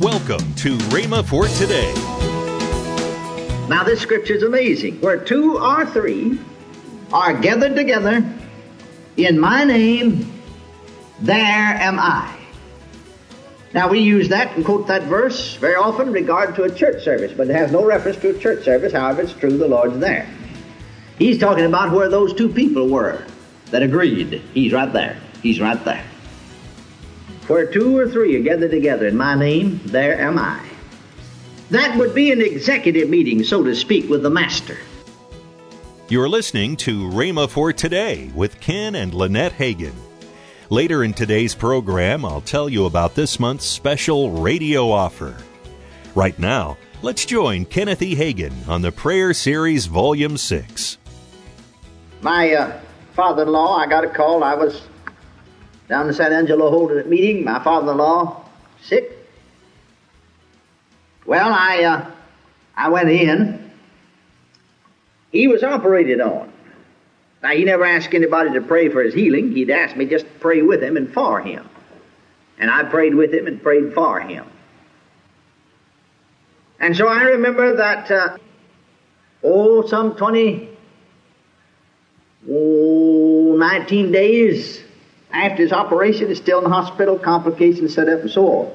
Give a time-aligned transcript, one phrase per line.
[0.00, 1.92] Welcome to Rhema for today.
[3.68, 5.00] Now, this scripture is amazing.
[5.00, 6.38] Where two or three
[7.12, 8.24] are gathered together
[9.16, 10.40] in my name,
[11.18, 12.32] there am I.
[13.74, 17.02] Now, we use that and quote that verse very often in regard to a church
[17.02, 18.92] service, but it has no reference to a church service.
[18.92, 20.30] However, it's true, the Lord's there.
[21.18, 23.26] He's talking about where those two people were
[23.72, 24.42] that agreed.
[24.54, 25.18] He's right there.
[25.42, 26.07] He's right there.
[27.48, 30.62] Where two or three are gathered together in my name, there am I.
[31.70, 34.76] That would be an executive meeting, so to speak, with the Master.
[36.10, 39.94] You're listening to Rhema for Today with Ken and Lynette Hagin.
[40.68, 45.34] Later in today's program, I'll tell you about this month's special radio offer.
[46.14, 48.14] Right now, let's join Kenneth E.
[48.14, 50.98] Hagin on the Prayer Series Volume 6.
[52.20, 52.80] My uh,
[53.14, 54.44] father in law, I got a call.
[54.44, 54.82] I was
[55.88, 57.44] down in San Angelo holding a meeting.
[57.44, 58.44] My father in law,
[58.82, 59.12] sick.
[61.26, 62.10] Well, I, uh,
[62.76, 63.70] I went in.
[65.32, 66.52] He was operated on.
[67.42, 69.52] Now, he never asked anybody to pray for his healing.
[69.52, 71.68] He'd asked me just to pray with him and for him.
[72.58, 74.46] And I prayed with him and prayed for him.
[76.80, 78.38] And so I remember that, uh,
[79.44, 80.68] oh, some 20,
[82.50, 84.80] oh, 19 days
[85.32, 88.72] after his operation, he's still in the hospital, complications set up and so on.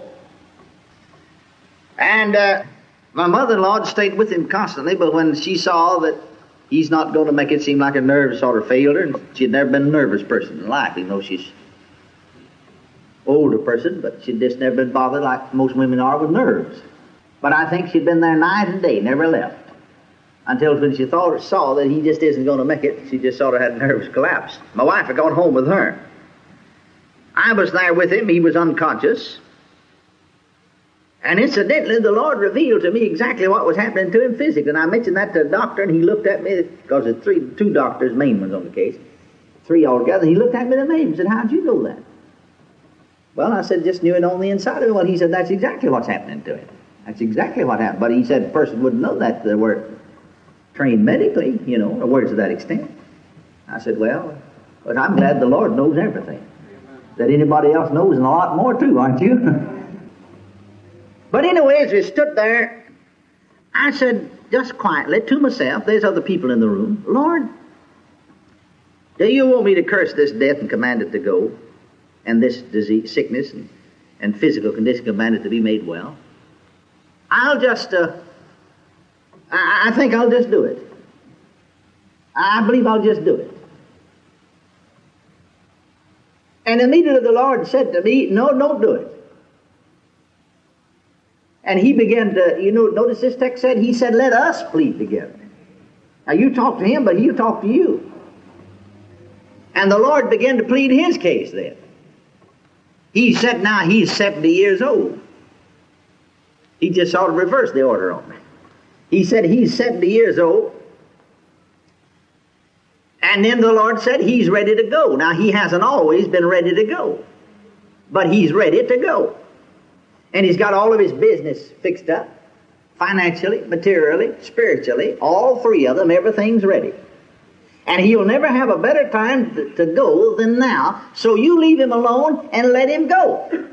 [1.97, 2.63] And uh,
[3.13, 6.19] my mother-in-law stayed with him constantly, but when she saw that
[6.69, 9.15] he's not going to make it seem like a nerve sort of failed her, and
[9.35, 11.51] she'd never been a nervous person in life, even though she's
[13.25, 16.81] older person, but she'd just never been bothered like most women are with nerves.
[17.41, 19.57] But I think she'd been there night and day, never left.
[20.45, 23.37] Until when she thought saw that he just isn't going to make it, she just
[23.37, 24.57] sort of had a nervous collapse.
[24.73, 25.97] My wife had gone home with her.
[27.35, 29.39] I was there with him, he was unconscious.
[31.23, 34.69] And incidentally, the Lord revealed to me exactly what was happening to him physically.
[34.69, 37.49] And I mentioned that to the doctor, and he looked at me, because there's three,
[37.55, 38.97] two doctors, main ones on the case,
[39.65, 40.25] three altogether.
[40.25, 41.99] He looked at me the main and said, How'd you know that?
[43.35, 44.95] Well, I said, just knew it on the inside of him.
[44.95, 46.67] Well, he said, That's exactly what's happening to him.
[47.05, 48.01] That's exactly what happened.
[48.01, 49.89] But he said, a person wouldn't know that they were
[50.73, 52.91] trained medically, you know, or words to that extent.
[53.67, 54.37] I said, Well,
[54.83, 56.45] but I'm glad the Lord knows everything.
[57.17, 59.69] That anybody else knows and a lot more too, aren't you?
[61.33, 62.85] But anyway, as we stood there,
[63.73, 67.49] I said just quietly to myself, there's other people in the room, Lord,
[69.17, 71.51] do you want me to curse this death and command it to go,
[72.27, 73.67] and this disease, sickness and,
[74.19, 76.15] and physical condition command it to be made well?
[77.31, 78.15] I'll just, uh,
[79.51, 80.87] I, I think I'll just do it.
[82.35, 83.52] I believe I'll just do it.
[86.65, 89.13] And immediately the Lord said to me, No, don't do it.
[91.63, 94.99] And he began to, you know, notice this text said, he said, let us plead
[94.99, 95.39] together.
[96.27, 98.11] Now you talk to him, but he'll talk to you.
[99.75, 101.77] And the Lord began to plead his case then.
[103.13, 105.19] He said now he's 70 years old.
[106.79, 108.35] He just sort of reversed the order on me.
[109.09, 110.75] He said he's 70 years old.
[113.23, 115.15] And then the Lord said he's ready to go.
[115.15, 117.23] Now he hasn't always been ready to go.
[118.11, 119.37] But he's ready to go.
[120.33, 122.29] And he's got all of his business fixed up
[122.99, 126.93] financially, materially, spiritually, all three of them, everything's ready.
[127.85, 131.79] And he'll never have a better time to, to go than now, so you leave
[131.79, 133.67] him alone and let him go.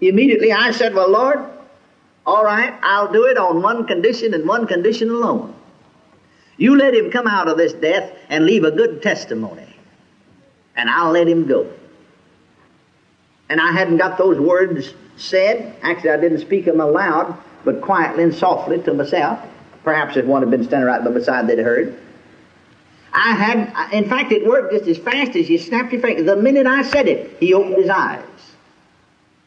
[0.00, 1.40] Immediately I said, Well, Lord,
[2.24, 5.54] all right, I'll do it on one condition and one condition alone.
[6.56, 9.66] You let him come out of this death and leave a good testimony,
[10.76, 11.70] and I'll let him go.
[13.48, 15.76] And I hadn't got those words said.
[15.82, 19.40] Actually, I didn't speak them aloud, but quietly and softly to myself.
[19.84, 21.98] Perhaps if one had been standing right by my side, they'd heard.
[23.12, 26.22] I had, in fact, it worked just as fast as you snapped your finger.
[26.22, 28.24] The minute I said it, he opened his eyes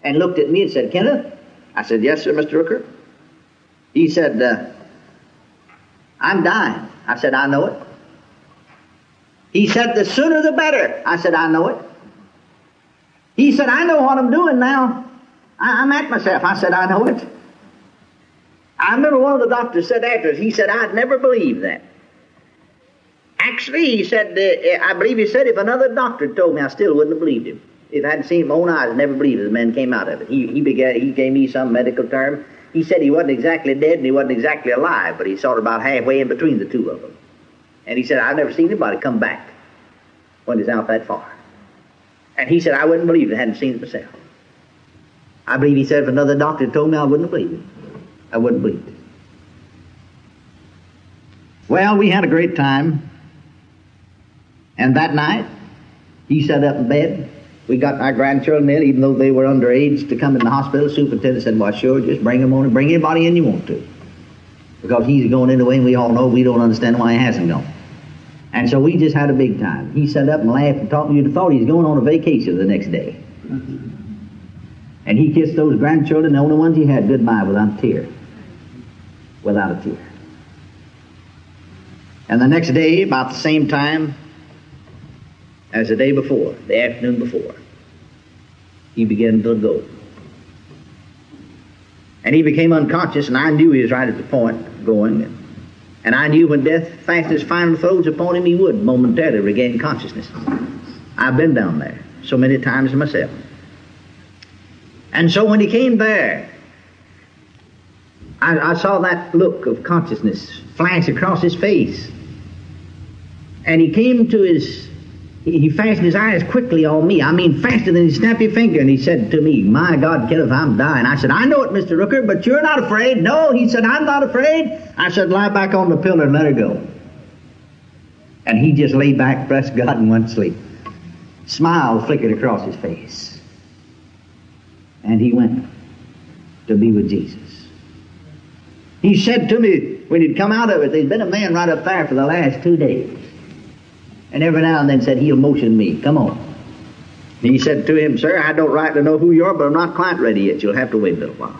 [0.03, 1.33] and looked at me and said, Kenneth?
[1.75, 2.63] I said, Yes, sir, Mr.
[2.63, 2.85] Rooker.
[3.93, 4.71] He said, uh,
[6.19, 6.89] I'm dying.
[7.07, 7.83] I said, I know it.
[9.51, 11.01] He said, The sooner the better.
[11.05, 11.85] I said, I know it.
[13.35, 15.09] He said, I know what I'm doing now.
[15.59, 16.43] I, am at myself.
[16.43, 17.27] I said, I know it.
[18.79, 21.81] I remember one of the doctors said afterwards, he said, I'd never believe that.
[23.39, 26.95] Actually, he said, uh, I believe he said, if another doctor told me, I still
[26.95, 27.61] wouldn't have believed him.
[27.91, 29.45] If I hadn't seen my own eyes, I'd never believed it.
[29.45, 30.27] The man came out of it.
[30.27, 32.43] He, he, began, he gave me some medical term.
[32.75, 35.63] He said he wasn't exactly dead and he wasn't exactly alive, but he's sort of
[35.63, 37.17] about halfway in between the two of them.
[37.87, 39.47] And he said, I've never seen anybody come back
[40.43, 41.25] when he's out that far.
[42.35, 44.13] And he said, I wouldn't believe it, I hadn't seen it myself.
[45.47, 47.61] I believe he said if another doctor told me, I wouldn't believe it.
[48.33, 48.93] I wouldn't believe it.
[51.69, 53.09] Well, we had a great time.
[54.77, 55.45] And that night,
[56.27, 57.29] he sat up in bed.
[57.67, 60.87] We got our grandchildren in, even though they were underage, to come in the hospital.
[60.87, 63.65] The Superintendent said, Well, sure, just bring them on and bring anybody in you want
[63.67, 63.87] to.
[64.81, 67.65] Because he's going anyway, and we all know we don't understand why he hasn't gone.
[68.53, 69.91] And so we just had a big time.
[69.93, 71.11] He sat up and laughed and talked.
[71.11, 73.19] You'd have thought he was going on a vacation the next day.
[75.07, 78.07] And he kissed those grandchildren, the only ones he had, goodbye without a tear.
[79.43, 79.97] Without a tear.
[82.29, 84.15] And the next day, about the same time
[85.75, 87.53] as the day before, the afternoon before,
[88.95, 89.83] he began to go.
[92.23, 95.37] And he became unconscious, and I knew he was right at the point of going.
[96.05, 99.77] And I knew when death fast his final throes upon him, he would momentarily regain
[99.77, 100.27] consciousness.
[101.17, 103.29] I've been down there so many times myself.
[105.11, 106.49] And so when he came there,
[108.41, 112.09] I, I saw that look of consciousness flash across his face.
[113.65, 114.87] And he came to his,
[115.45, 117.21] he fastened his eyes quickly on me.
[117.21, 118.79] I mean, faster than he snapped your finger.
[118.79, 121.05] And he said to me, My God, Kenneth, I'm dying.
[121.05, 121.91] I said, I know it, Mr.
[121.91, 123.21] Rooker, but you're not afraid.
[123.21, 124.81] No, he said, I'm not afraid.
[124.97, 126.87] I said, Lie back on the pillow and let her go.
[128.47, 130.55] And he just lay back, blessed God, and went to sleep.
[131.45, 133.39] Smile flickered across his face.
[135.03, 135.67] And he went
[136.67, 137.67] to be with Jesus.
[139.03, 141.69] He said to me when he'd come out of it, there's been a man right
[141.69, 143.24] up there for the last two days.
[144.35, 145.99] And every now and then said, He'll motion me.
[146.01, 146.37] Come on.
[147.41, 149.73] And he said to him, Sir, I don't rightly know who you are, but I'm
[149.73, 150.61] not quite ready yet.
[150.61, 151.57] You'll have to wait a little while.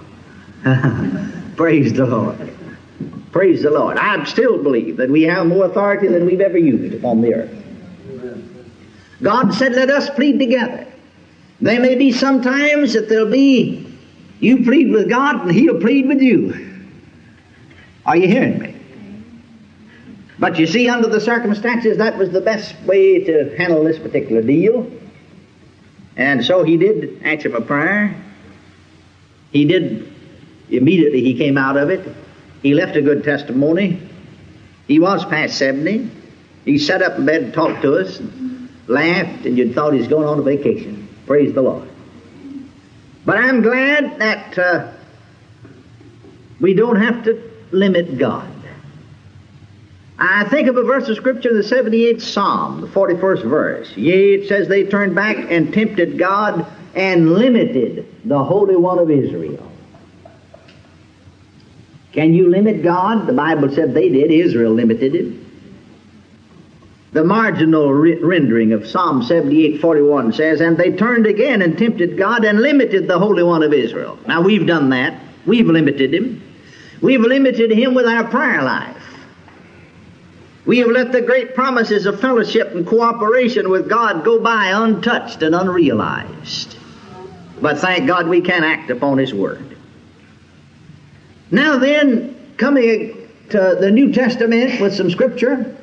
[1.55, 2.37] Praise the Lord.
[3.31, 3.97] Praise the Lord.
[3.97, 7.63] I still believe that we have more authority than we've ever used upon the earth.
[9.21, 10.85] God said, Let us plead together.
[11.61, 13.87] There may be some times that there'll be
[14.41, 16.83] you plead with God and He'll plead with you.
[18.05, 18.74] Are you hearing me?
[20.45, 24.43] But you see, under the circumstances, that was the best way to handle this particular
[24.43, 24.87] deal.
[26.17, 28.15] And so he did answer my prayer.
[29.51, 30.13] He did,
[30.69, 32.07] immediately he came out of it.
[32.61, 34.07] He left a good testimony.
[34.87, 36.11] He was past 70.
[36.63, 39.97] He sat up in bed and talked to us, and laughed, and you'd thought he
[39.99, 41.09] was going on a vacation.
[41.25, 41.89] Praise the Lord.
[43.25, 44.91] But I'm glad that uh,
[46.59, 48.54] we don't have to limit God.
[50.17, 53.97] I think of a verse of Scripture in the 78th Psalm, the 41st verse.
[53.97, 56.65] Yea, it says they turned back and tempted God
[56.95, 59.71] and limited the Holy One of Israel.
[62.13, 63.27] Can you limit God?
[63.27, 64.31] The Bible said they did.
[64.31, 65.33] Israel limited it.
[67.11, 72.45] The marginal re- rendering of Psalm 78:41 says, "And they turned again and tempted God
[72.45, 75.19] and limited the Holy One of Israel." Now we've done that.
[75.45, 76.41] We've limited him.
[77.01, 78.94] We've limited him with our prayer life.
[80.65, 85.43] We have let the great promises of fellowship and cooperation with God go by untouched
[85.43, 86.77] and unrealized.
[87.61, 89.77] But thank God we can act upon His Word.
[91.51, 95.77] Now then, coming to the New Testament with some scripture,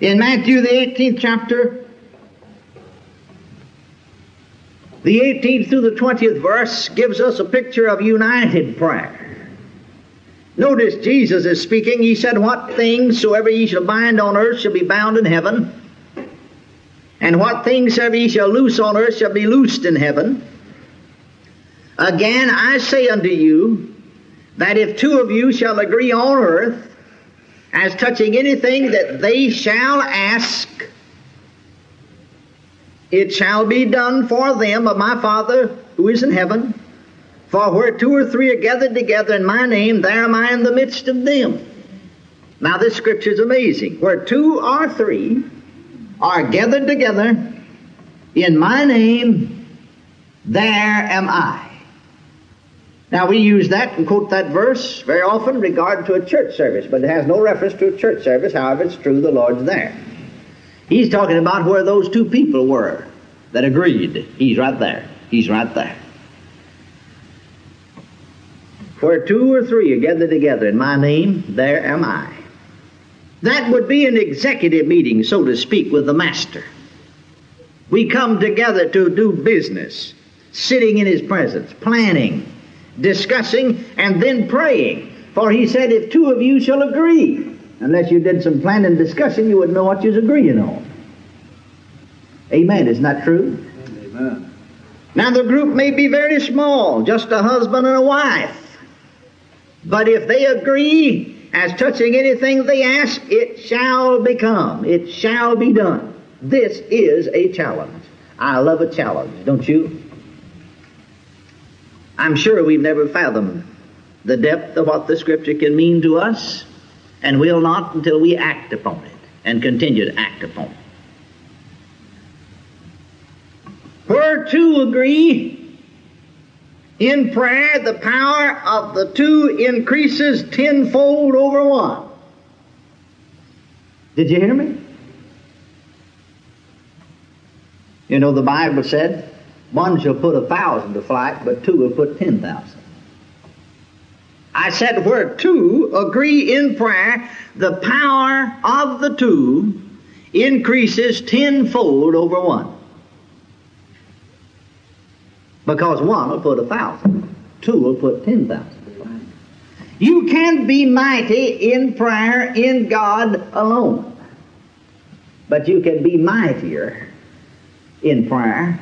[0.00, 1.84] in Matthew the 18th chapter,
[5.02, 9.27] the 18th through the 20th verse gives us a picture of united prayer.
[10.58, 12.02] Notice Jesus is speaking.
[12.02, 15.72] He said, What things soever ye shall bind on earth shall be bound in heaven,
[17.20, 20.44] and what things soever ye shall loose on earth shall be loosed in heaven.
[21.96, 23.94] Again, I say unto you,
[24.56, 26.90] that if two of you shall agree on earth
[27.72, 30.68] as touching anything that they shall ask,
[33.12, 36.74] it shall be done for them of my Father who is in heaven.
[37.48, 40.62] For where two or three are gathered together in my name, there am I in
[40.62, 41.64] the midst of them.
[42.60, 44.00] Now, this scripture is amazing.
[44.00, 45.44] Where two or three
[46.20, 47.54] are gathered together
[48.34, 49.78] in my name,
[50.44, 51.64] there am I.
[53.10, 56.56] Now, we use that and quote that verse very often in regard to a church
[56.56, 58.52] service, but it has no reference to a church service.
[58.52, 59.96] However, it's true the Lord's there.
[60.90, 63.06] He's talking about where those two people were
[63.52, 64.26] that agreed.
[64.36, 65.08] He's right there.
[65.30, 65.96] He's right there.
[69.00, 72.32] Where two or three are gathered together in my name, there am I.
[73.42, 76.64] That would be an executive meeting, so to speak, with the Master.
[77.90, 80.14] We come together to do business,
[80.52, 82.52] sitting in His presence, planning,
[83.00, 85.14] discussing, and then praying.
[85.34, 88.98] For He said, if two of you shall agree, unless you did some planning and
[88.98, 90.84] discussion, you wouldn't know what you're agreeing on.
[92.52, 92.88] Amen.
[92.88, 93.64] Isn't that true?
[94.06, 94.52] Amen.
[95.14, 98.67] Now, the group may be very small, just a husband and a wife.
[99.84, 104.84] But if they agree as touching anything they ask, it shall become.
[104.84, 106.14] It shall be done.
[106.42, 108.04] This is a challenge.
[108.38, 110.02] I love a challenge, don't you?
[112.16, 113.64] I'm sure we've never fathomed
[114.24, 116.64] the depth of what the Scripture can mean to us,
[117.22, 119.12] and will not until we act upon it
[119.44, 120.76] and continue to act upon it.
[124.06, 125.57] Where two agree
[126.98, 132.08] in prayer, the power of the two increases tenfold over one.
[134.16, 134.80] Did you hear me?
[138.08, 139.32] You know, the Bible said,
[139.70, 142.80] one shall put a thousand to flight, but two will put ten thousand.
[144.54, 149.80] I said, where two agree in prayer, the power of the two
[150.32, 152.77] increases tenfold over one.
[155.68, 159.34] Because one will put a thousand, two will put ten thousand.
[159.98, 164.16] You can't be mighty in prayer in God alone,
[165.50, 167.08] but you can be mightier
[168.02, 168.80] in prayer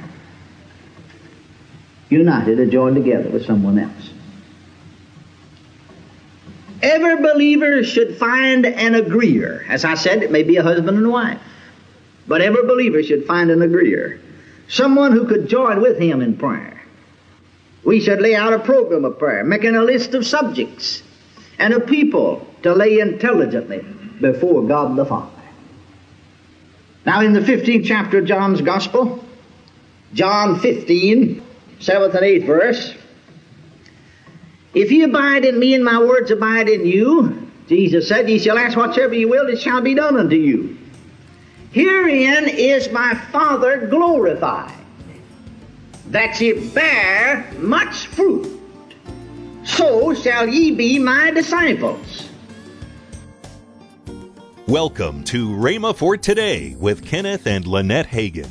[2.09, 4.11] united or joined together with someone else.
[6.83, 9.67] Every believer should find an agreeer.
[9.69, 11.41] As I said, it may be a husband and wife.
[12.29, 14.21] But every believer should find an agreeer.
[14.69, 16.76] Someone who could join with him in prayer.
[17.87, 21.05] We should lay out a program of prayer, making a list of subjects
[21.57, 23.79] and of people to lay intelligently
[24.21, 25.31] before God the Father.
[27.07, 29.25] Now, in the 15th chapter of John's Gospel,
[30.15, 31.41] John 15,
[31.79, 32.95] 7th and 8th verse,
[34.75, 38.59] if ye abide in me and my words abide in you, Jesus said, Ye shall
[38.59, 40.77] ask whatsoever ye will, it shall be done unto you.
[41.71, 44.75] Herein is my Father glorified
[46.09, 48.61] that ye bear much fruit.
[49.65, 52.29] So shall ye be my disciples.
[54.69, 58.49] Welcome to Rhema for Today with Kenneth and Lynette Hagin.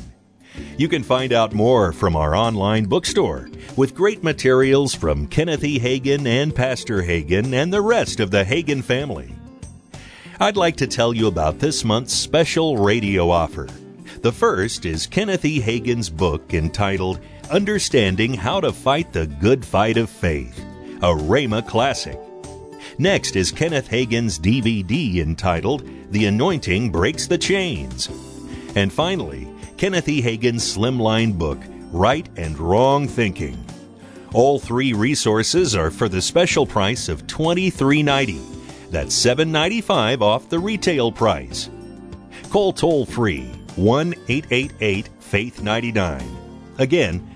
[0.76, 5.78] You can find out more from our online bookstore with great materials from Kenneth E.
[5.78, 9.34] Hagin and Pastor Hagin and the rest of the Hagin family.
[10.38, 13.68] I'd like to tell you about this month's special radio offer.
[14.20, 15.60] The first is Kenneth E.
[15.60, 20.58] Hagin's book entitled Understanding How to Fight the Good Fight of Faith,
[20.98, 22.18] a Rhema classic.
[22.98, 28.08] Next is Kenneth Hagin's DVD entitled The Anointing Breaks the Chains.
[28.74, 30.20] And finally, Kenneth E.
[30.20, 31.58] Hagin's slimline book,
[31.92, 33.64] Right and Wrong Thinking.
[34.34, 38.90] All three resources are for the special price of $23.90.
[38.90, 41.70] That's $7.95 off the retail price.
[42.50, 43.44] Call toll free
[43.76, 46.36] 1 888 Faith 99.
[46.78, 47.35] Again,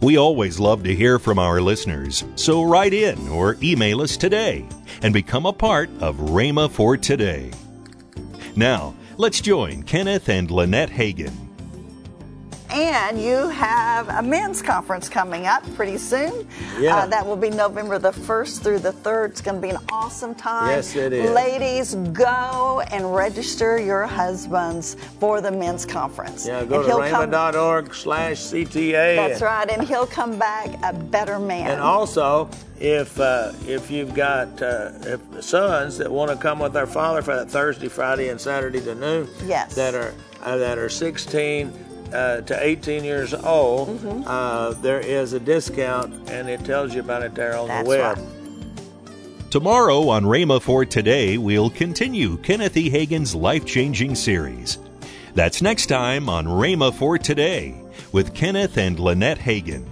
[0.00, 4.66] We always love to hear from our listeners, so write in or email us today
[5.02, 7.50] and become a part of Rhema for Today.
[8.56, 11.53] Now, let's join Kenneth and Lynette Hagin
[12.70, 16.46] and you have a men's conference coming up pretty soon.
[16.80, 16.96] Yeah.
[16.96, 19.30] Uh, that will be November the 1st through the 3rd.
[19.30, 20.70] It's going to be an awesome time.
[20.70, 21.30] Yes, it is.
[21.30, 26.46] Ladies, go and register your husbands for the men's conference.
[26.46, 29.16] Yeah, go and to he'll come- rhema.org slash CTA.
[29.16, 31.70] That's right, and he'll come back a better man.
[31.70, 32.48] And also,
[32.80, 37.22] if uh, if you've got uh, if sons that want to come with their father
[37.22, 39.74] for that Thursday, Friday, and Saturday to noon, Yes.
[39.76, 41.72] that are uh, that are 16
[42.14, 44.22] uh, to 18 years old, Mm-hmm.
[44.26, 47.88] uh, there is a discount, and it tells you about it there on That's the
[47.88, 48.16] web.
[48.18, 49.50] right.
[49.50, 52.90] Tomorrow on Rhema for Today, we'll continue Kenneth E.
[52.90, 54.78] Hagin's life changing series.
[55.34, 57.80] That's next time on Rhema for Today
[58.12, 59.84] with Kenneth and Lynette Hagin.